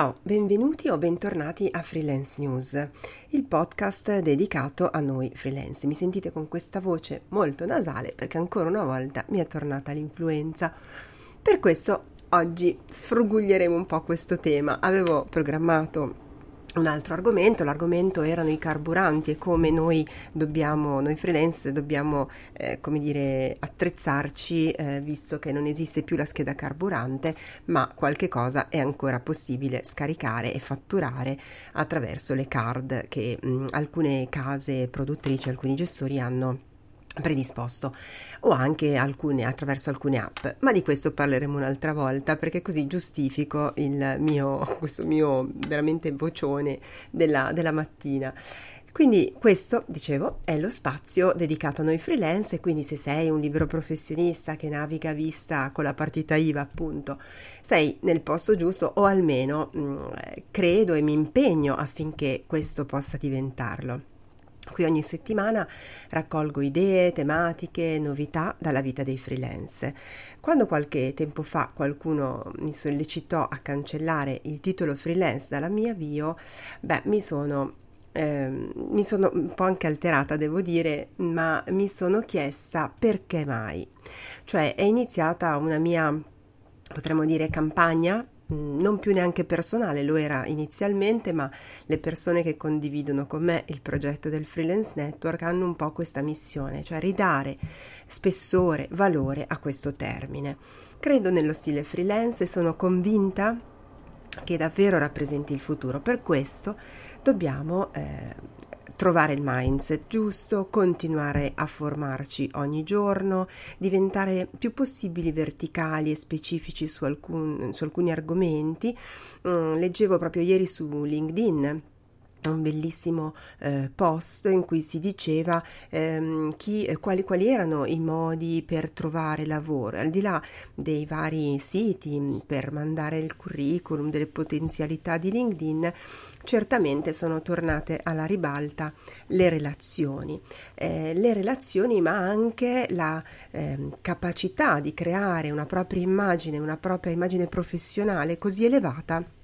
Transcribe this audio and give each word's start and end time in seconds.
Ciao, 0.00 0.16
benvenuti 0.22 0.88
o 0.88 0.96
bentornati 0.96 1.68
a 1.70 1.82
Freelance 1.82 2.40
News, 2.40 2.88
il 3.32 3.44
podcast 3.44 4.20
dedicato 4.20 4.88
a 4.90 4.98
noi 4.98 5.30
freelance. 5.34 5.86
Mi 5.86 5.92
sentite 5.92 6.32
con 6.32 6.48
questa 6.48 6.80
voce 6.80 7.24
molto 7.28 7.66
nasale 7.66 8.14
perché 8.16 8.38
ancora 8.38 8.70
una 8.70 8.84
volta 8.84 9.26
mi 9.28 9.40
è 9.40 9.46
tornata 9.46 9.92
l'influenza. 9.92 10.72
Per 11.42 11.60
questo 11.60 12.04
oggi 12.30 12.78
sfruguglieremo 12.82 13.74
un 13.74 13.84
po' 13.84 14.00
questo 14.00 14.40
tema. 14.40 14.80
Avevo 14.80 15.26
programmato 15.28 16.29
un 16.76 16.86
altro 16.86 17.14
argomento, 17.14 17.64
l'argomento 17.64 18.22
erano 18.22 18.50
i 18.50 18.58
carburanti 18.58 19.32
e 19.32 19.36
come 19.36 19.70
noi 19.70 20.06
dobbiamo, 20.32 21.00
noi 21.00 21.16
freelance 21.16 21.72
dobbiamo, 21.72 22.30
eh, 22.52 22.78
come 22.80 23.00
dire, 23.00 23.56
attrezzarci 23.58 24.70
eh, 24.70 25.00
visto 25.00 25.38
che 25.38 25.52
non 25.52 25.66
esiste 25.66 26.02
più 26.02 26.16
la 26.16 26.24
scheda 26.24 26.54
carburante, 26.54 27.34
ma 27.66 27.90
qualche 27.94 28.28
cosa 28.28 28.68
è 28.68 28.78
ancora 28.78 29.20
possibile 29.20 29.82
scaricare 29.84 30.52
e 30.52 30.58
fatturare 30.58 31.38
attraverso 31.72 32.34
le 32.34 32.46
card 32.46 33.08
che 33.08 33.38
mh, 33.40 33.66
alcune 33.70 34.28
case 34.28 34.88
produttrici, 34.88 35.48
alcuni 35.48 35.74
gestori 35.74 36.20
hanno 36.20 36.68
predisposto 37.20 37.94
o 38.40 38.50
anche 38.50 38.96
alcune, 38.96 39.44
attraverso 39.44 39.90
alcune 39.90 40.18
app, 40.18 40.46
ma 40.60 40.72
di 40.72 40.82
questo 40.82 41.12
parleremo 41.12 41.56
un'altra 41.56 41.92
volta 41.92 42.36
perché 42.36 42.62
così 42.62 42.86
giustifico 42.86 43.72
il 43.76 44.16
mio, 44.18 44.58
questo 44.78 45.04
mio 45.04 45.48
veramente 45.66 46.12
vocione 46.12 46.78
della, 47.10 47.52
della 47.52 47.72
mattina. 47.72 48.32
Quindi 48.92 49.32
questo, 49.38 49.84
dicevo, 49.86 50.38
è 50.44 50.58
lo 50.58 50.68
spazio 50.68 51.32
dedicato 51.32 51.80
a 51.80 51.84
noi 51.84 51.98
freelance 51.98 52.56
e 52.56 52.60
quindi 52.60 52.82
se 52.82 52.96
sei 52.96 53.30
un 53.30 53.38
libero 53.38 53.66
professionista 53.68 54.56
che 54.56 54.68
naviga 54.68 55.10
a 55.10 55.14
vista 55.14 55.70
con 55.70 55.84
la 55.84 55.94
partita 55.94 56.34
IVA, 56.34 56.60
appunto, 56.60 57.20
sei 57.62 57.98
nel 58.02 58.20
posto 58.20 58.56
giusto 58.56 58.92
o 58.96 59.04
almeno 59.04 59.70
mh, 59.72 59.80
mm, 59.80 60.06
credo 60.50 60.94
e 60.94 61.02
mi 61.02 61.12
impegno 61.12 61.76
affinché 61.76 62.42
questo 62.46 62.84
possa 62.84 63.16
diventarlo. 63.16 64.09
Qui 64.70 64.84
ogni 64.84 65.02
settimana 65.02 65.66
raccolgo 66.10 66.60
idee, 66.60 67.12
tematiche, 67.12 67.98
novità 67.98 68.54
dalla 68.58 68.80
vita 68.80 69.02
dei 69.02 69.18
freelance. 69.18 69.94
Quando 70.40 70.66
qualche 70.66 71.12
tempo 71.14 71.42
fa 71.42 71.70
qualcuno 71.74 72.52
mi 72.58 72.72
sollecitò 72.72 73.42
a 73.42 73.58
cancellare 73.58 74.40
il 74.44 74.60
titolo 74.60 74.94
freelance 74.94 75.46
dalla 75.50 75.68
mia 75.68 75.94
bio, 75.94 76.36
beh, 76.80 77.02
mi 77.04 77.20
sono 77.20 77.74
eh, 78.12 78.48
mi 78.74 79.04
sono 79.04 79.30
un 79.32 79.54
po' 79.54 79.64
anche 79.64 79.86
alterata, 79.86 80.36
devo 80.36 80.60
dire, 80.60 81.10
ma 81.16 81.62
mi 81.68 81.88
sono 81.88 82.20
chiesta 82.20 82.92
perché 82.96 83.44
mai. 83.44 83.86
Cioè 84.44 84.74
è 84.74 84.82
iniziata 84.82 85.56
una 85.56 85.78
mia, 85.78 86.20
potremmo 86.92 87.24
dire, 87.24 87.48
campagna 87.50 88.26
non 88.54 88.98
più 88.98 89.12
neanche 89.12 89.44
personale, 89.44 90.02
lo 90.02 90.16
era 90.16 90.46
inizialmente, 90.46 91.32
ma 91.32 91.50
le 91.86 91.98
persone 91.98 92.42
che 92.42 92.56
condividono 92.56 93.26
con 93.26 93.44
me 93.44 93.64
il 93.66 93.80
progetto 93.80 94.28
del 94.28 94.44
Freelance 94.44 94.92
Network 94.96 95.42
hanno 95.42 95.64
un 95.64 95.76
po' 95.76 95.92
questa 95.92 96.22
missione, 96.22 96.84
cioè 96.84 96.98
ridare 96.98 97.56
spessore, 98.06 98.88
valore 98.92 99.44
a 99.46 99.58
questo 99.58 99.94
termine. 99.94 100.56
Credo 100.98 101.30
nello 101.30 101.52
stile 101.52 101.84
freelance 101.84 102.44
e 102.44 102.46
sono 102.46 102.76
convinta 102.76 103.58
che 104.44 104.56
davvero 104.56 104.98
rappresenti 104.98 105.52
il 105.52 105.60
futuro. 105.60 106.00
Per 106.00 106.22
questo 106.22 106.76
dobbiamo 107.22 107.92
eh, 107.92 108.34
trovare 109.00 109.32
il 109.32 109.40
mindset 109.42 110.08
giusto, 110.08 110.66
continuare 110.66 111.52
a 111.54 111.64
formarci 111.64 112.50
ogni 112.56 112.82
giorno, 112.82 113.48
diventare 113.78 114.46
più 114.58 114.74
possibili 114.74 115.32
verticali 115.32 116.10
e 116.10 116.16
specifici 116.16 116.86
su, 116.86 117.06
alcun, 117.06 117.72
su 117.72 117.84
alcuni 117.84 118.12
argomenti. 118.12 118.94
Mm, 119.48 119.76
leggevo 119.76 120.18
proprio 120.18 120.42
ieri 120.42 120.66
su 120.66 121.02
LinkedIn 121.04 121.82
un 122.48 122.62
bellissimo 122.62 123.34
eh, 123.58 123.90
post 123.94 124.46
in 124.46 124.64
cui 124.64 124.82
si 124.82 124.98
diceva 124.98 125.62
ehm, 125.88 126.56
chi, 126.56 126.84
eh, 126.84 126.96
quali, 126.98 127.22
quali, 127.22 127.48
erano 127.48 127.84
i 127.84 127.98
modi 127.98 128.62
per 128.66 128.90
trovare 128.90 129.46
lavoro, 129.46 129.98
al 129.98 130.10
di 130.10 130.20
là 130.20 130.40
dei 130.74 131.04
vari 131.06 131.58
siti 131.58 132.18
mm, 132.18 132.38
per 132.46 132.72
mandare 132.72 133.18
il 133.18 133.36
curriculum, 133.36 134.10
delle 134.10 134.26
potenzialità 134.26 135.18
di 135.18 135.30
LinkedIn, 135.30 135.92
certamente 136.42 137.12
sono 137.12 137.42
tornate 137.42 138.00
alla 138.02 138.24
ribalta 138.24 138.92
le 139.28 139.48
relazioni, 139.48 140.40
eh, 140.74 141.12
le 141.14 141.34
relazioni 141.34 142.00
ma 142.00 142.12
anche 142.16 142.86
la 142.90 143.22
ehm, 143.50 143.98
capacità 144.00 144.80
di 144.80 144.94
creare 144.94 145.50
una 145.50 145.66
propria 145.66 146.02
immagine, 146.02 146.58
una 146.58 146.76
propria 146.76 147.12
immagine 147.12 147.46
professionale 147.46 148.38
così 148.38 148.64
elevata 148.64 149.38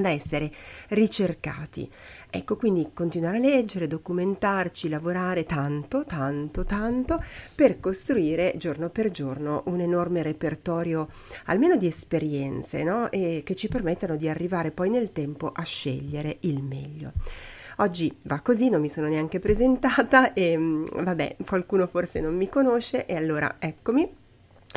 da 0.00 0.10
essere 0.10 0.50
ricercati. 0.88 1.90
Ecco, 2.30 2.56
quindi 2.56 2.90
continuare 2.94 3.38
a 3.38 3.40
leggere, 3.40 3.88
documentarci, 3.88 4.88
lavorare 4.88 5.44
tanto, 5.44 6.04
tanto, 6.04 6.64
tanto 6.64 7.22
per 7.54 7.80
costruire 7.80 8.54
giorno 8.56 8.88
per 8.88 9.10
giorno 9.10 9.62
un 9.66 9.80
enorme 9.80 10.22
repertorio, 10.22 11.08
almeno 11.46 11.76
di 11.76 11.86
esperienze, 11.86 12.84
no? 12.84 13.10
E 13.10 13.42
che 13.44 13.56
ci 13.56 13.68
permettano 13.68 14.16
di 14.16 14.28
arrivare 14.28 14.70
poi 14.70 14.90
nel 14.90 15.10
tempo 15.12 15.50
a 15.52 15.62
scegliere 15.64 16.38
il 16.40 16.62
meglio. 16.62 17.12
Oggi 17.78 18.14
va 18.24 18.40
così, 18.40 18.68
non 18.68 18.80
mi 18.80 18.90
sono 18.90 19.08
neanche 19.08 19.38
presentata 19.38 20.34
e 20.34 20.56
mm, 20.56 20.84
vabbè, 21.02 21.36
qualcuno 21.46 21.86
forse 21.86 22.20
non 22.20 22.36
mi 22.36 22.48
conosce 22.48 23.06
e 23.06 23.16
allora 23.16 23.56
eccomi. 23.58 24.19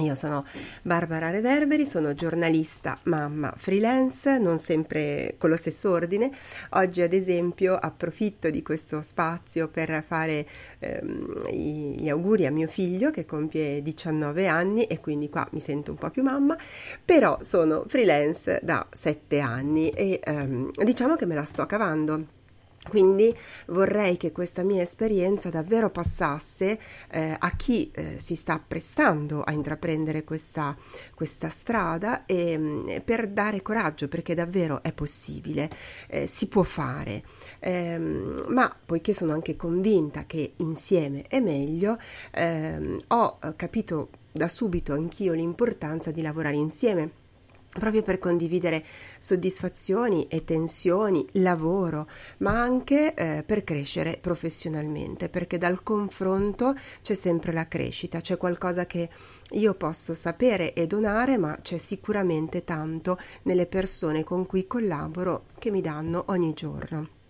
Io 0.01 0.15
sono 0.15 0.43
Barbara 0.81 1.29
Reverberi, 1.29 1.85
sono 1.85 2.15
giornalista, 2.15 2.97
mamma, 3.03 3.53
freelance, 3.55 4.39
non 4.39 4.57
sempre 4.57 5.35
con 5.37 5.51
lo 5.51 5.55
stesso 5.55 5.91
ordine. 5.91 6.31
Oggi, 6.71 7.01
ad 7.01 7.13
esempio, 7.13 7.75
approfitto 7.75 8.49
di 8.49 8.63
questo 8.63 9.03
spazio 9.03 9.67
per 9.67 10.03
fare 10.03 10.47
ehm, 10.79 11.47
gli 11.51 12.09
auguri 12.09 12.47
a 12.47 12.51
mio 12.51 12.67
figlio 12.67 13.11
che 13.11 13.25
compie 13.25 13.83
19 13.83 14.47
anni 14.47 14.85
e 14.85 14.99
quindi 14.99 15.29
qua 15.29 15.47
mi 15.51 15.59
sento 15.59 15.91
un 15.91 15.97
po' 15.97 16.09
più 16.09 16.23
mamma, 16.23 16.57
però 17.05 17.37
sono 17.41 17.83
freelance 17.85 18.61
da 18.63 18.83
7 18.89 19.39
anni 19.41 19.91
e 19.91 20.19
ehm, 20.23 20.71
diciamo 20.71 21.15
che 21.15 21.27
me 21.27 21.35
la 21.35 21.45
sto 21.45 21.67
cavando 21.67 22.32
quindi 22.89 23.33
vorrei 23.67 24.17
che 24.17 24.31
questa 24.31 24.63
mia 24.63 24.81
esperienza 24.81 25.49
davvero 25.49 25.89
passasse 25.89 26.79
eh, 27.09 27.35
a 27.37 27.55
chi 27.55 27.89
eh, 27.93 28.19
si 28.19 28.35
sta 28.35 28.61
prestando 28.65 29.41
a 29.41 29.51
intraprendere 29.51 30.23
questa, 30.23 30.75
questa 31.15 31.49
strada 31.49 32.25
e, 32.25 32.57
mm, 32.57 32.89
per 33.05 33.29
dare 33.29 33.61
coraggio 33.61 34.07
perché 34.07 34.35
davvero 34.35 34.83
è 34.83 34.91
possibile, 34.91 35.69
eh, 36.07 36.27
si 36.27 36.47
può 36.47 36.63
fare, 36.63 37.23
ehm, 37.59 38.45
ma 38.49 38.75
poiché 38.85 39.13
sono 39.13 39.33
anche 39.33 39.55
convinta 39.55 40.25
che 40.25 40.53
insieme 40.57 41.23
è 41.27 41.39
meglio, 41.39 41.97
ehm, 42.31 42.99
ho 43.07 43.39
capito 43.55 44.09
da 44.31 44.47
subito 44.47 44.93
anch'io 44.93 45.33
l'importanza 45.33 46.11
di 46.11 46.21
lavorare 46.21 46.55
insieme 46.55 47.22
proprio 47.77 48.03
per 48.03 48.17
condividere 48.17 48.83
soddisfazioni 49.19 50.27
e 50.27 50.43
tensioni, 50.43 51.25
lavoro, 51.33 52.07
ma 52.37 52.61
anche 52.61 53.13
eh, 53.13 53.43
per 53.43 53.63
crescere 53.63 54.17
professionalmente, 54.21 55.29
perché 55.29 55.57
dal 55.57 55.81
confronto 55.83 56.75
c'è 57.01 57.13
sempre 57.13 57.51
la 57.51 57.67
crescita, 57.67 58.21
c'è 58.21 58.37
qualcosa 58.37 58.85
che 58.85 59.09
io 59.51 59.73
posso 59.73 60.13
sapere 60.13 60.73
e 60.73 60.87
donare, 60.87 61.37
ma 61.37 61.57
c'è 61.61 61.77
sicuramente 61.77 62.63
tanto 62.63 63.17
nelle 63.43 63.65
persone 63.65 64.23
con 64.23 64.45
cui 64.45 64.67
collaboro 64.67 65.45
che 65.57 65.71
mi 65.71 65.81
danno 65.81 66.25
ogni 66.27 66.53
giorno. 66.53 67.21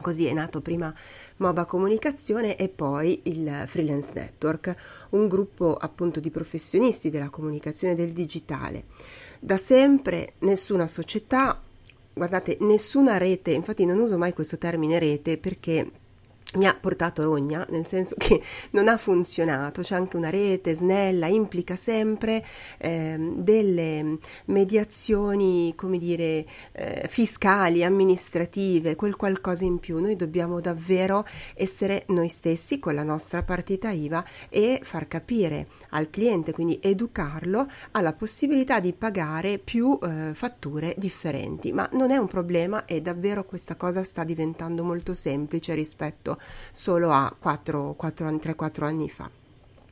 Così 0.00 0.26
è 0.26 0.32
nato 0.32 0.62
prima 0.62 0.94
Moba 1.38 1.66
Comunicazione 1.66 2.56
e 2.56 2.68
poi 2.68 3.20
il 3.24 3.64
Freelance 3.66 4.12
Network, 4.14 4.74
un 5.10 5.28
gruppo 5.28 5.74
appunto 5.74 6.20
di 6.20 6.30
professionisti 6.30 7.10
della 7.10 7.28
comunicazione 7.28 7.94
del 7.94 8.12
digitale. 8.12 8.84
Da 9.42 9.56
sempre 9.56 10.34
nessuna 10.40 10.86
società, 10.86 11.58
guardate, 12.12 12.58
nessuna 12.60 13.16
rete, 13.16 13.52
infatti 13.52 13.86
non 13.86 13.98
uso 13.98 14.18
mai 14.18 14.34
questo 14.34 14.58
termine 14.58 14.98
rete 14.98 15.38
perché 15.38 15.90
mi 16.54 16.66
ha 16.66 16.74
portato 16.74 17.22
rogna, 17.22 17.64
nel 17.70 17.86
senso 17.86 18.16
che 18.18 18.42
non 18.72 18.88
ha 18.88 18.96
funzionato, 18.96 19.82
c'è 19.82 19.94
anche 19.94 20.16
una 20.16 20.30
rete 20.30 20.74
snella, 20.74 21.28
implica 21.28 21.76
sempre 21.76 22.44
eh, 22.78 23.16
delle 23.36 24.18
mediazioni, 24.46 25.72
come 25.76 25.98
dire, 25.98 26.44
eh, 26.72 27.06
fiscali, 27.08 27.84
amministrative, 27.84 28.96
quel 28.96 29.14
qualcosa 29.14 29.64
in 29.64 29.78
più. 29.78 30.00
Noi 30.00 30.16
dobbiamo 30.16 30.60
davvero 30.60 31.24
essere 31.54 32.04
noi 32.08 32.28
stessi 32.28 32.80
con 32.80 32.94
la 32.94 33.04
nostra 33.04 33.44
partita 33.44 33.90
IVA 33.90 34.24
e 34.48 34.80
far 34.82 35.06
capire 35.06 35.68
al 35.90 36.10
cliente, 36.10 36.52
quindi 36.52 36.80
educarlo 36.82 37.68
alla 37.92 38.12
possibilità 38.12 38.80
di 38.80 38.92
pagare 38.92 39.58
più 39.58 39.96
eh, 40.02 40.32
fatture 40.34 40.94
differenti. 40.98 41.72
Ma 41.72 41.88
non 41.92 42.10
è 42.10 42.16
un 42.16 42.26
problema 42.26 42.86
e 42.86 43.00
davvero 43.00 43.44
questa 43.44 43.76
cosa 43.76 44.02
sta 44.02 44.24
diventando 44.24 44.82
molto 44.82 45.14
semplice 45.14 45.74
rispetto 45.74 46.38
solo 46.72 47.12
a 47.12 47.34
4, 47.38 47.94
4 47.96 48.26
anni, 48.26 48.38
3-4 48.38 48.84
anni 48.84 49.10
fa. 49.10 49.30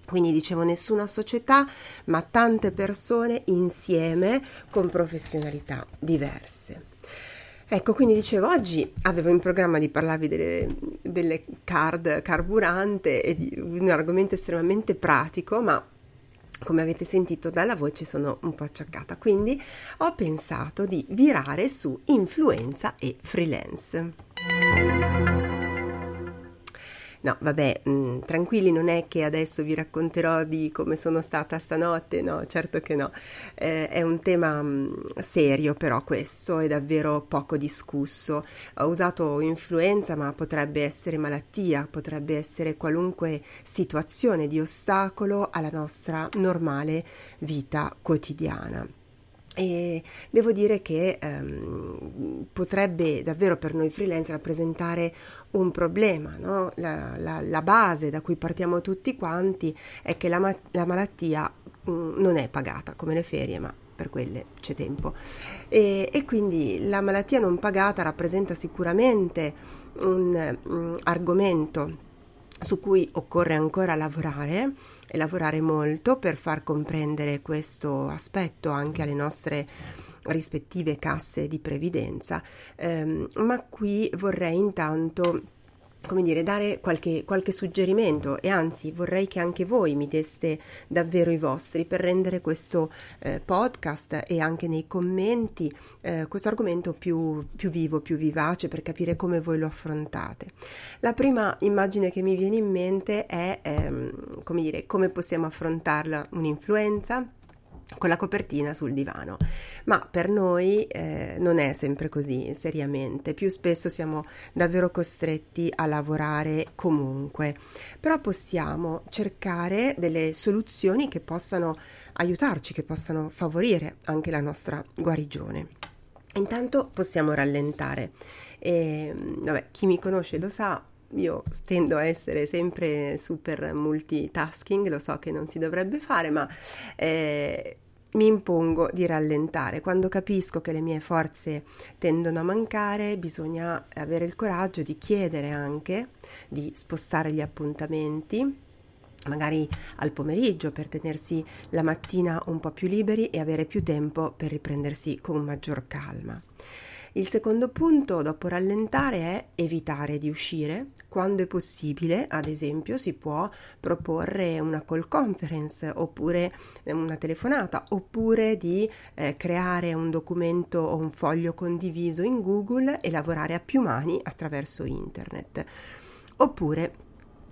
Quindi 0.04 0.32
dicevo 0.32 0.62
nessuna 0.62 1.06
società, 1.06 1.66
ma 2.04 2.22
tante 2.22 2.72
persone 2.72 3.42
insieme 3.46 4.42
con 4.70 4.88
professionalità 4.88 5.86
diverse. 5.98 6.86
Ecco, 7.70 7.92
quindi 7.92 8.14
dicevo, 8.14 8.48
oggi 8.48 8.90
avevo 9.02 9.28
in 9.28 9.40
programma 9.40 9.78
di 9.78 9.90
parlarvi 9.90 10.26
delle, 10.26 10.74
delle 11.02 11.44
card 11.64 12.22
carburante 12.22 13.22
e 13.22 13.34
di 13.34 13.54
un 13.58 13.90
argomento 13.90 14.34
estremamente 14.34 14.94
pratico, 14.94 15.60
ma 15.60 15.86
come 16.64 16.82
avete 16.82 17.04
sentito 17.04 17.50
dalla 17.50 17.76
voce 17.76 18.06
sono 18.06 18.38
un 18.42 18.54
po' 18.54 18.64
acciaccata, 18.64 19.18
quindi 19.18 19.60
ho 19.98 20.14
pensato 20.14 20.86
di 20.86 21.04
virare 21.10 21.68
su 21.68 22.00
influenza 22.06 22.94
e 22.96 23.16
freelance. 23.20 24.97
No, 27.20 27.36
vabbè, 27.40 27.80
mh, 27.84 27.90
mm, 27.90 28.18
tranquilli, 28.20 28.70
non 28.70 28.88
è 28.88 29.06
che 29.08 29.24
adesso 29.24 29.62
vi 29.64 29.74
racconterò 29.74 30.44
di 30.44 30.70
come 30.70 30.94
sono 30.96 31.20
stata 31.20 31.58
stanotte, 31.58 32.22
no, 32.22 32.46
certo 32.46 32.80
che 32.80 32.94
no. 32.94 33.10
Eh, 33.54 33.88
è 33.88 34.02
un 34.02 34.20
tema 34.20 34.62
mh, 34.62 34.68
mm, 34.68 35.18
serio, 35.18 35.74
però 35.74 36.04
questo 36.04 36.58
è 36.60 36.68
davvero 36.68 37.22
poco 37.22 37.56
discusso. 37.56 38.44
Ho 38.76 38.86
usato 38.86 39.40
influenza, 39.40 40.14
ma 40.16 40.32
potrebbe 40.32 40.84
essere 40.84 41.18
malattia, 41.18 41.88
potrebbe 41.90 42.36
essere 42.36 42.76
qualunque 42.76 43.42
situazione 43.62 44.46
di 44.46 44.60
ostacolo 44.60 45.48
alla 45.50 45.70
nostra 45.70 46.28
normale 46.34 47.04
vita 47.38 47.94
quotidiana. 48.00 48.97
E 49.58 50.02
devo 50.30 50.52
dire 50.52 50.82
che 50.82 51.18
ehm, 51.20 52.46
potrebbe 52.52 53.24
davvero 53.24 53.56
per 53.56 53.74
noi 53.74 53.90
freelance 53.90 54.30
rappresentare 54.30 55.12
un 55.52 55.72
problema. 55.72 56.36
No? 56.38 56.70
La, 56.76 57.16
la, 57.18 57.40
la, 57.40 57.62
base 57.62 58.08
da 58.08 58.20
cui 58.20 58.36
partiamo 58.36 58.80
tutti 58.80 59.16
quanti 59.16 59.76
è 60.04 60.16
che 60.16 60.28
la, 60.28 60.56
la 60.70 60.86
malattia 60.86 61.52
mh, 61.82 61.90
mm, 61.90 62.20
non 62.20 62.36
è 62.36 62.48
pagata 62.48 62.94
come 62.94 63.14
le 63.14 63.24
ferie, 63.24 63.58
ma 63.58 63.74
per 63.96 64.10
quelle 64.10 64.44
c'è 64.60 64.74
tempo. 64.74 65.12
E, 65.66 66.08
e, 66.12 66.24
quindi 66.24 66.86
la 66.88 67.00
malattia 67.00 67.40
non 67.40 67.58
pagata 67.58 68.02
rappresenta 68.02 68.54
sicuramente 68.54 69.52
un 70.02 70.56
um, 70.62 70.96
argomento 71.02 72.06
su 72.60 72.80
cui 72.80 73.08
occorre 73.12 73.54
ancora 73.54 73.94
lavorare 73.94 74.72
e 75.06 75.16
lavorare 75.16 75.60
molto 75.60 76.18
per 76.18 76.36
far 76.36 76.62
comprendere 76.62 77.40
questo 77.40 78.08
aspetto 78.08 78.70
anche 78.70 79.02
alle 79.02 79.14
nostre 79.14 79.66
rispettive 80.22 80.98
casse 80.98 81.48
di 81.48 81.58
previdenza, 81.58 82.42
ehm, 82.76 83.28
ma 83.36 83.62
qui 83.62 84.10
vorrei 84.16 84.56
intanto 84.56 85.42
come 86.06 86.22
dire, 86.22 86.42
dare 86.42 86.80
qualche, 86.80 87.24
qualche, 87.24 87.52
suggerimento 87.52 88.40
e 88.40 88.48
anzi 88.48 88.92
vorrei 88.92 89.26
che 89.26 89.40
anche 89.40 89.64
voi 89.64 89.94
mi 89.94 90.08
deste 90.08 90.58
davvero 90.86 91.30
i 91.30 91.38
vostri 91.38 91.84
per 91.84 92.00
rendere 92.00 92.40
questo 92.40 92.90
eh, 93.18 93.40
podcast 93.44 94.24
e 94.26 94.40
anche 94.40 94.68
nei 94.68 94.86
commenti 94.86 95.72
eh, 96.00 96.26
questo 96.28 96.48
argomento 96.48 96.92
più, 96.92 97.46
più, 97.54 97.70
vivo, 97.70 98.00
più 98.00 98.16
vivace 98.16 98.68
per 98.68 98.82
capire 98.82 99.16
come 99.16 99.40
voi 99.40 99.58
lo 99.58 99.66
affrontate. 99.66 100.52
La 101.00 101.12
prima 101.12 101.56
immagine 101.60 102.10
che 102.10 102.22
mi 102.22 102.36
viene 102.36 102.56
in 102.56 102.70
mente 102.70 103.26
è 103.26 103.58
ehm, 103.62 104.42
come, 104.42 104.62
dire, 104.62 104.86
come 104.86 105.08
possiamo 105.10 105.46
affrontarla 105.46 106.28
un'influenza 106.30 107.26
con 107.96 108.08
la 108.08 108.16
copertina 108.16 108.74
sul 108.74 108.92
divano. 108.92 109.36
Ma 109.84 110.06
per 110.10 110.28
noi 110.28 110.84
eh, 110.84 111.36
non 111.38 111.58
è 111.58 111.72
sempre 111.72 112.08
così, 112.08 112.52
seriamente. 112.54 113.32
Più 113.32 113.48
spesso 113.48 113.88
siamo 113.88 114.24
davvero 114.52 114.90
costretti 114.90 115.72
a 115.74 115.86
lavorare 115.86 116.68
comunque. 116.74 117.56
Però 117.98 118.20
possiamo 118.20 119.04
cercare 119.08 119.94
delle 119.96 120.32
soluzioni 120.34 121.08
che 121.08 121.20
possano 121.20 121.78
aiutarci, 122.14 122.74
che 122.74 122.82
possano 122.82 123.30
favorire 123.30 123.96
anche 124.04 124.30
la 124.30 124.40
nostra 124.40 124.84
guarigione. 124.94 125.68
Intanto 126.34 126.90
possiamo 126.92 127.32
rallentare. 127.32 128.12
E, 128.58 129.14
vabbè, 129.16 129.68
chi 129.70 129.86
mi 129.86 129.98
conosce 129.98 130.38
lo 130.38 130.48
sa, 130.48 130.84
io 131.12 131.42
tendo 131.64 131.96
a 131.96 132.04
essere 132.04 132.46
sempre 132.46 133.16
super 133.18 133.72
multitasking, 133.72 134.88
lo 134.88 134.98
so 134.98 135.18
che 135.18 135.30
non 135.30 135.46
si 135.46 135.58
dovrebbe 135.58 135.98
fare, 135.98 136.30
ma 136.30 136.48
eh, 136.96 137.76
mi 138.12 138.26
impongo 138.26 138.88
di 138.92 139.06
rallentare. 139.06 139.80
Quando 139.80 140.08
capisco 140.08 140.60
che 140.60 140.72
le 140.72 140.80
mie 140.80 141.00
forze 141.00 141.64
tendono 141.98 142.40
a 142.40 142.42
mancare, 142.42 143.16
bisogna 143.16 143.86
avere 143.94 144.24
il 144.24 144.36
coraggio 144.36 144.82
di 144.82 144.98
chiedere 144.98 145.50
anche 145.50 146.08
di 146.48 146.72
spostare 146.74 147.32
gli 147.32 147.40
appuntamenti 147.40 148.66
magari 149.26 149.68
al 149.96 150.12
pomeriggio 150.12 150.70
per 150.70 150.88
tenersi 150.88 151.44
la 151.70 151.82
mattina 151.82 152.40
un 152.46 152.60
po' 152.60 152.70
più 152.70 152.88
liberi 152.88 153.26
e 153.30 153.40
avere 153.40 153.64
più 153.64 153.82
tempo 153.82 154.32
per 154.32 154.50
riprendersi 154.50 155.18
con 155.20 155.44
maggior 155.44 155.84
calma. 155.86 156.40
Il 157.12 157.26
secondo 157.26 157.68
punto, 157.68 158.22
dopo 158.22 158.48
rallentare, 158.48 159.18
è 159.18 159.46
evitare 159.54 160.18
di 160.18 160.28
uscire. 160.28 160.88
Quando 161.08 161.42
è 161.42 161.46
possibile, 161.46 162.26
ad 162.28 162.46
esempio, 162.46 162.98
si 162.98 163.14
può 163.14 163.48
proporre 163.80 164.60
una 164.60 164.84
call 164.84 165.08
conference 165.08 165.90
oppure 165.94 166.52
una 166.84 167.16
telefonata 167.16 167.84
oppure 167.88 168.56
di 168.56 168.88
eh, 169.14 169.36
creare 169.36 169.94
un 169.94 170.10
documento 170.10 170.80
o 170.80 170.96
un 170.96 171.10
foglio 171.10 171.54
condiviso 171.54 172.22
in 172.22 172.40
Google 172.40 173.00
e 173.00 173.10
lavorare 173.10 173.54
a 173.54 173.60
più 173.60 173.80
mani 173.80 174.20
attraverso 174.22 174.84
internet. 174.84 175.64
Oppure 176.36 177.06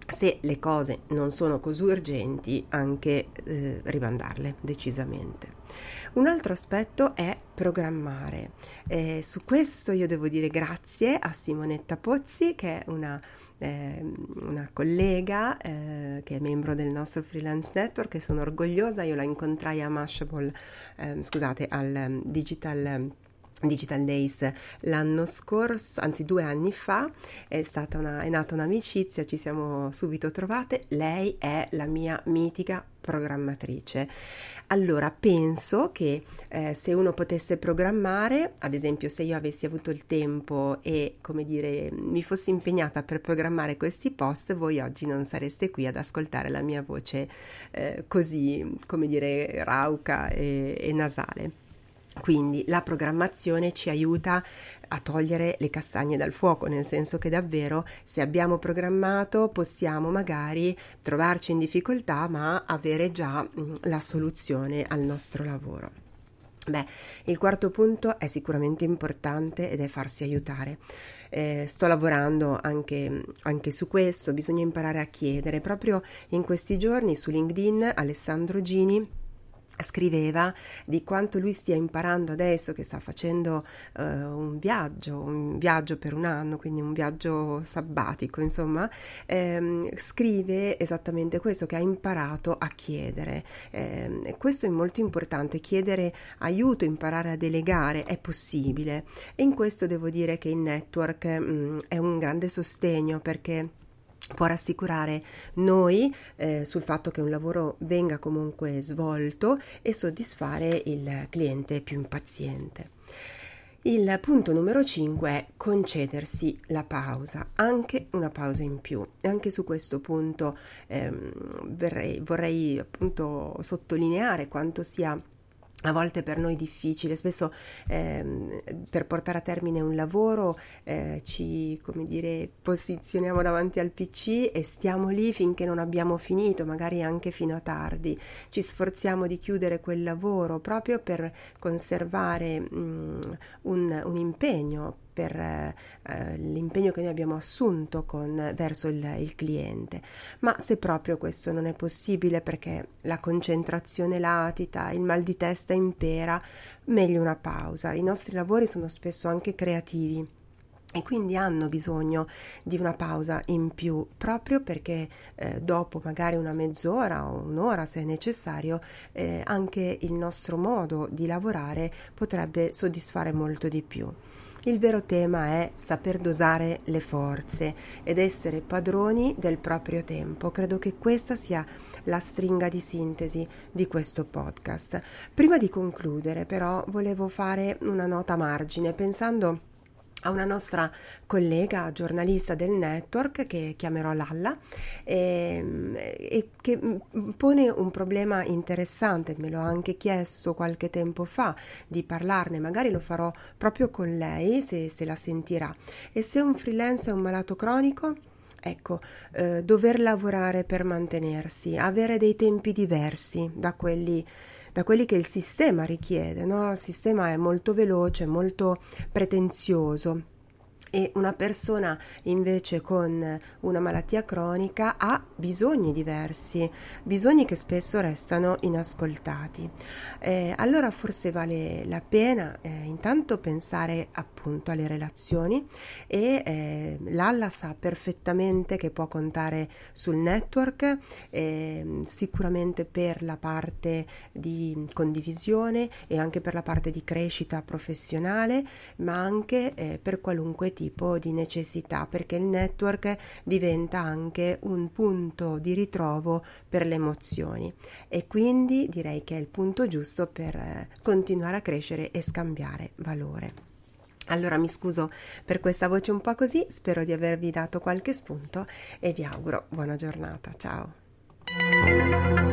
se 0.07 0.39
le 0.41 0.59
cose 0.59 1.01
non 1.09 1.31
sono 1.31 1.61
così 1.61 1.83
urgenti, 1.83 2.65
anche 2.71 3.27
eh, 3.45 3.81
rimandarle 3.85 4.57
decisamente. 4.63 5.55
Un 6.15 6.27
altro 6.27 6.53
aspetto 6.55 7.15
è 7.15 7.37
programmare. 7.55 8.53
Eh, 8.87 9.21
su 9.23 9.45
questo 9.45 9.93
io 9.93 10.07
devo 10.07 10.29
dire 10.29 10.49
grazie 10.49 11.19
a 11.19 11.33
Simonetta 11.33 11.99
Pozzi, 11.99 12.55
che 12.55 12.81
è 12.81 12.91
una, 12.91 13.21
eh, 13.59 14.03
una 14.43 14.71
collega 14.73 15.59
eh, 15.59 16.23
che 16.25 16.37
è 16.37 16.39
membro 16.39 16.75
del 16.75 16.91
nostro 16.91 17.23
freelance 17.23 17.73
network 17.75 18.15
e 18.15 18.21
sono 18.21 18.41
orgogliosa. 18.41 19.03
Io 19.03 19.15
la 19.15 19.25
incontrai 19.25 19.83
a 19.83 19.91
Mashable, 19.91 20.55
ehm, 20.97 21.23
scusate, 21.23 21.67
al 21.69 21.93
um, 21.95 22.23
Digital 22.25 23.11
Digital 23.63 24.05
Days 24.05 24.51
l'anno 24.81 25.25
scorso, 25.25 26.01
anzi 26.03 26.25
due 26.25 26.43
anni 26.43 26.73
fa, 26.73 27.11
è, 27.49 27.63
stata 27.63 27.97
una, 27.97 28.21
è 28.21 28.29
nata 28.29 28.55
un'amicizia, 28.55 29.25
ci 29.25 29.39
siamo 29.39 29.91
subito 29.93 30.31
trovate. 30.31 30.85
Lei 30.89 31.37
è 31.39 31.67
la 31.71 31.87
mia 31.87 32.21
mitica 32.27 32.85
programmatrice. 33.01 34.09
Allora 34.69 35.11
penso 35.11 35.91
che 35.93 36.23
eh, 36.49 36.75
se 36.75 36.93
uno 36.93 37.13
potesse 37.13 37.57
programmare, 37.57 38.55
ad 38.59 38.75
esempio 38.75 39.09
se 39.09 39.23
io 39.23 39.37
avessi 39.37 39.65
avuto 39.65 39.91
il 39.91 40.07
tempo 40.07 40.79
e 40.83 41.17
come 41.21 41.45
dire 41.45 41.89
mi 41.93 42.23
fossi 42.23 42.51
impegnata 42.51 43.05
per 43.05 43.21
programmare 43.21 43.77
questi 43.77 44.11
post, 44.11 44.55
voi 44.55 44.81
oggi 44.81 45.07
non 45.07 45.25
sareste 45.25 45.71
qui 45.71 45.87
ad 45.87 45.97
ascoltare 45.97 46.51
la 46.51 46.63
mia 46.63 46.83
voce 46.83 47.29
eh, 47.71 48.05
così, 48.07 48.77
come 48.87 49.07
dire, 49.07 49.65
rauca 49.65 50.29
e, 50.29 50.77
e 50.79 50.93
nasale. 50.93 51.65
Quindi 52.21 52.65
la 52.67 52.83
programmazione 52.83 53.73
ci 53.73 53.91
aiuta 53.91 54.43
a 54.89 55.01
togliere 55.01 55.57
le 55.59 55.71
castagne 55.71 56.17
dal 56.17 56.33
fuoco, 56.33 56.67
nel 56.67 56.87
senso 56.87 57.19
che 57.19 57.29
davvero 57.29 57.85
se 58.05 58.21
abbiamo 58.21 58.59
programmato 58.59 59.49
possiamo 59.49 60.11
magari 60.11 60.77
trovarci 61.03 61.53
in 61.53 61.59
difficoltà 61.59 62.27
ma 62.29 62.65
avere 62.67 63.13
già 63.13 63.43
mm, 63.43 63.75
la 63.83 64.01
soluzione 64.01 64.85
al 64.89 65.01
nostro 65.01 65.45
lavoro. 65.45 66.05
Beh, 66.69 66.85
il 67.27 67.39
quarto 67.39 67.71
punto 67.71 68.19
è 68.19 68.27
sicuramente 68.27 68.83
importante 68.83 69.71
ed 69.71 69.81
è 69.81 69.87
farsi 69.87 70.25
aiutare. 70.25 70.79
Eh, 71.29 71.67
sto 71.69 71.87
lavorando 71.87 72.59
anche, 72.61 73.23
anche, 73.43 73.71
su 73.71 73.87
questo, 73.87 74.33
bisogna 74.33 74.63
imparare 74.63 74.99
a 74.99 75.05
chiedere. 75.05 75.61
Proprio 75.61 76.03
in 76.31 76.43
questi 76.43 76.77
giorni 76.77 77.15
su 77.15 77.31
LinkedIn 77.31 77.93
Alessandro 77.95 78.61
Gini 78.63 79.25
scriveva 79.83 80.53
di 80.85 81.05
quanto 81.05 81.39
lui 81.39 81.53
stia 81.53 81.75
imparando 81.75 82.33
adesso 82.33 82.73
che 82.73 82.85
sta 82.85 82.99
facendo 82.99 83.65
uh, 83.99 84.03
un 84.03 84.59
viaggio, 84.59 85.21
un 85.21 85.59
viaggio 85.59 85.97
per 85.97 86.15
un 86.15 86.25
anno, 86.25 86.57
quindi 86.57 86.81
un 86.81 86.93
viaggio 86.93 87.63
sabbatico, 87.65 88.41
insomma, 88.41 88.89
ehm, 89.27 89.91
scrive 89.97 90.79
esattamente 90.79 91.39
questo, 91.39 91.67
che 91.67 91.77
ha 91.77 91.81
imparato 91.81 92.57
a 92.59 92.69
chiedere. 92.69 93.45
Eh, 93.71 94.35
questo 94.39 94.67
è 94.67 94.69
molto 94.69 95.01
importante, 95.01 95.61
chiedere 95.61 96.13
aiuto, 96.39 96.85
imparare 96.85 97.33
a 97.33 97.37
delegare 97.37 98.05
è 98.05 98.19
possibile 98.19 99.05
e 99.35 99.43
in 99.43 99.55
questo 99.55 99.87
devo 99.87 100.11
dire 100.11 100.39
che 100.39 100.49
il 100.49 100.57
network 100.57 101.25
mh, 101.25 101.45
mm, 101.45 101.79
è 101.89 101.99
un 101.99 102.19
grande 102.19 102.49
sostegno 102.49 103.21
perché 103.21 103.69
può 104.35 104.47
rassicurare 104.47 105.23
noi 105.55 106.15
eh, 106.37 106.65
sul 106.65 106.83
fatto 106.83 107.11
che 107.11 107.21
un 107.21 107.31
lavoro 107.31 107.77
venga 107.81 108.19
comunque 108.19 108.81
svolto 108.81 109.59
e 109.83 109.93
soddisfare 109.93 110.83
il 110.87 111.27
cliente 111.31 111.81
più 111.81 111.97
impaziente. 111.97 112.91
Il 113.87 114.19
punto 114.21 114.53
numero 114.53 114.83
5 114.83 115.31
è 115.31 115.47
concedersi 115.57 116.59
la 116.69 116.83
pausa, 116.83 117.51
anche 117.55 118.09
una 118.11 118.31
pausa 118.31 118.65
in 118.65 118.81
più. 118.81 119.07
E 119.21 119.29
anche 119.29 119.53
su 119.53 119.63
questo 119.63 120.01
punto 120.01 120.59
ehm, 120.89 121.77
vorrei, 121.77 122.19
vorrei 122.19 122.81
appunto 122.81 123.57
sottolineare 123.61 124.49
quanto 124.49 124.83
sia 124.83 125.17
a 125.83 125.93
volte 125.93 126.23
per 126.23 126.39
noi 126.39 126.57
difficile, 126.57 127.17
spesso 127.17 127.53
ehm, 127.89 128.63
per 128.89 129.07
portare 129.07 129.39
a 129.39 129.41
termine 129.43 129.81
un 129.81 129.95
lavoro 129.95 130.59
eh, 130.85 131.21
ci, 131.25 131.81
dire, 132.07 132.49
posizioniamo 132.63 133.43
davanti 133.43 133.79
al 133.79 133.91
PC 133.91 134.51
e 134.53 134.63
stiamo 134.65 135.11
lì 135.11 135.33
finché 135.33 135.65
non 135.65 135.79
abbiamo 135.79 136.17
finito, 136.17 136.65
magari 136.65 137.03
anche 137.03 137.31
fino 137.31 137.55
a 137.55 137.61
tardi, 137.61 138.19
ci 138.49 138.63
sforziamo 138.63 139.27
di 139.27 139.37
chiudere 139.39 139.81
quel 139.81 140.03
lavoro 140.03 140.61
proprio 140.61 140.99
per 140.99 141.33
conservare 141.59 142.61
mh, 142.61 142.67
mm, 142.79 143.21
un, 143.63 144.03
un 144.05 144.17
impegno 144.17 144.97
per 145.17 145.35
eh, 145.35 146.37
l'impegno 146.37 146.93
che 146.93 147.01
noi 147.01 147.09
abbiamo 147.09 147.37
assunto 147.37 148.05
con, 148.05 148.53
verso 148.55 148.89
il, 148.89 149.03
il 149.19 149.35
cliente. 149.35 150.03
Ma 150.41 150.59
se 150.59 150.77
proprio 150.77 151.17
questo 151.17 151.53
non 151.53 151.65
è 151.65 151.73
possibile 151.73 152.43
perché 152.43 152.89
la 153.03 153.19
concentrazione 153.19 154.19
latita, 154.19 154.91
il 154.91 155.01
mal 155.01 155.23
di 155.23 155.39
testa 155.39 155.73
impera, 155.73 156.39
meglio 156.85 157.23
una 157.23 157.37
pausa. 157.37 157.95
I 157.95 158.03
nostri 158.03 158.35
lavori 158.35 158.67
sono 158.67 158.89
spesso 158.89 159.29
anche 159.29 159.55
creativi 159.55 160.35
e 160.93 161.03
quindi 161.03 161.37
hanno 161.37 161.69
bisogno 161.69 162.27
di 162.63 162.77
una 162.77 162.95
pausa 162.95 163.41
in 163.47 163.71
più 163.71 164.07
proprio 164.17 164.61
perché 164.61 165.09
eh, 165.35 165.61
dopo 165.61 166.01
magari 166.03 166.37
una 166.37 166.53
mezz'ora 166.53 167.27
o 167.27 167.41
un'ora 167.41 167.85
se 167.85 168.05
necessario 168.05 168.81
eh, 169.13 169.43
anche 169.45 169.99
il 170.01 170.13
nostro 170.13 170.57
modo 170.57 171.09
di 171.11 171.27
lavorare 171.27 171.93
potrebbe 172.15 172.73
soddisfare 172.73 173.33
molto 173.33 173.69
di 173.69 173.83
più. 173.83 174.11
Il 174.67 174.81
vero 174.81 175.05
tema 175.05 175.47
è 175.47 175.71
saper 175.77 176.19
dosare 176.19 176.81
le 176.87 176.99
forze 176.99 177.73
ed 178.03 178.19
essere 178.19 178.61
padroni 178.61 179.33
del 179.39 179.59
proprio 179.59 180.03
tempo. 180.03 180.51
Credo 180.51 180.81
che 180.81 180.95
questa 180.95 181.37
sia 181.37 181.65
la 182.05 182.19
stringa 182.19 182.69
di 182.69 182.81
sintesi 182.81 183.47
di 183.71 183.87
questo 183.87 184.25
podcast. 184.25 185.01
Prima 185.33 185.57
di 185.57 185.69
concludere 185.69 186.47
però 186.47 186.83
volevo 186.89 187.29
fare 187.29 187.79
una 187.83 188.07
nota 188.07 188.33
a 188.33 188.39
margine 188.39 188.93
pensando 188.93 189.75
a 190.27 190.31
una 190.31 190.45
nostra 190.45 190.91
collega 191.25 191.93
giornalista 191.93 192.55
del 192.55 192.71
network 192.71 193.47
che 193.47 193.75
chiamerò 193.77 194.13
Lalla 194.13 194.57
e, 195.05 195.57
ehm, 195.57 195.97
e, 195.97 196.51
che 196.61 196.79
pone 197.37 197.71
un 197.71 197.91
problema 197.91 198.45
interessante, 198.45 199.35
me 199.39 199.51
l'ho 199.51 199.61
anche 199.61 199.97
chiesto 199.97 200.55
qualche 200.55 200.91
tempo 200.91 201.25
fa 201.25 201.55
di 201.87 202.03
parlarne, 202.03 202.59
magari 202.59 202.91
lo 202.91 203.01
farò 203.01 203.31
proprio 203.57 203.89
con 203.89 204.17
lei 204.17 204.61
se, 204.63 204.89
se 204.89 205.05
la 205.05 205.15
sentirà. 205.15 205.75
E 206.13 206.23
se 206.23 206.41
un 206.41 206.55
freelance 206.55 207.11
è 207.11 207.13
un 207.13 207.21
malato 207.21 207.55
cronico? 207.57 208.15
Ecco, 208.61 209.01
eh, 209.33 209.63
dover 209.63 210.01
lavorare 210.01 210.65
per 210.65 210.83
mantenersi, 210.83 211.77
avere 211.77 212.19
dei 212.19 212.35
tempi 212.35 212.73
diversi 212.73 213.49
da 213.55 213.75
quelli 213.75 214.25
da 214.77 214.85
quelli 214.85 215.07
che 215.07 215.17
il 215.17 215.25
sistema 215.25 215.85
richiede, 215.85 216.45
no? 216.45 216.71
Il 216.73 216.77
sistema 216.77 217.31
è 217.31 217.39
molto 217.39 217.73
veloce, 217.73 218.27
molto 218.27 218.77
pretenzioso 219.11 220.35
e 220.91 221.11
una 221.15 221.33
persona 221.33 221.99
invece 222.25 222.81
con 222.81 223.41
una 223.61 223.81
malattia 223.81 224.25
cronica 224.25 224.97
ha 224.99 225.23
bisogni 225.35 225.93
diversi, 225.93 226.71
bisogni 227.03 227.45
che 227.45 227.57
spesso 227.57 228.01
restano 228.01 228.57
inascoltati. 228.61 229.69
Eh, 230.21 230.55
allora 230.57 230.91
forse 230.91 231.31
vale 231.31 231.85
la 231.87 232.01
pena 232.01 232.59
eh, 232.61 232.69
intanto 232.69 233.39
pensare 233.39 234.09
appunto 234.13 234.71
alle 234.71 234.87
relazioni 234.87 235.67
e 236.07 236.43
eh, 236.45 236.99
Lalla 237.11 237.51
sa 237.51 237.75
perfettamente 237.79 238.77
che 238.77 238.91
può 238.91 239.09
contare 239.09 239.69
sul 239.93 240.17
network, 240.17 240.99
ehm, 241.31 242.05
sicuramente 242.05 242.85
per 242.85 243.23
la 243.23 243.37
parte 243.37 244.07
di 244.33 244.87
condivisione 244.93 245.89
e 246.07 246.19
anche 246.19 246.41
per 246.41 246.55
la 246.55 246.63
parte 246.63 246.91
di 246.91 247.05
crescita 247.05 247.63
professionale, 247.63 248.65
ma 248.97 249.15
anche 249.15 249.75
eh, 249.75 249.99
per 250.01 250.21
qualunque 250.21 250.73
tipo 250.77 251.19
di 251.19 251.33
necessità, 251.33 252.07
perché 252.07 252.37
il 252.37 252.43
network 252.43 253.17
diventa 253.43 253.99
anche 253.99 254.59
un 254.63 254.93
punto 254.93 255.57
di 255.59 255.73
ritrovo 255.73 256.45
per 256.69 256.87
le 256.87 256.97
emozioni 256.97 257.73
e 258.09 258.27
quindi 258.27 258.87
direi 258.91 259.25
che 259.25 259.37
è 259.37 259.41
il 259.41 259.47
punto 259.47 259.89
giusto 259.89 260.27
per 260.27 260.55
eh, 260.55 260.89
continuare 261.03 261.57
a 261.57 261.63
crescere 261.63 262.11
e 262.11 262.21
scambiare 262.21 262.91
valore. 262.97 263.55
Allora 264.27 264.59
mi 264.59 264.69
scuso 264.69 265.11
per 265.45 265.61
questa 265.61 265.89
voce 265.89 266.11
un 266.11 266.21
po' 266.21 266.35
così, 266.35 266.67
spero 266.69 267.05
di 267.05 267.13
avervi 267.13 267.51
dato 267.51 267.79
qualche 267.79 268.13
spunto 268.13 268.67
e 268.99 269.13
vi 269.13 269.25
auguro 269.25 269.65
buona 269.71 269.97
giornata. 269.97 270.51
Ciao! 270.57 272.46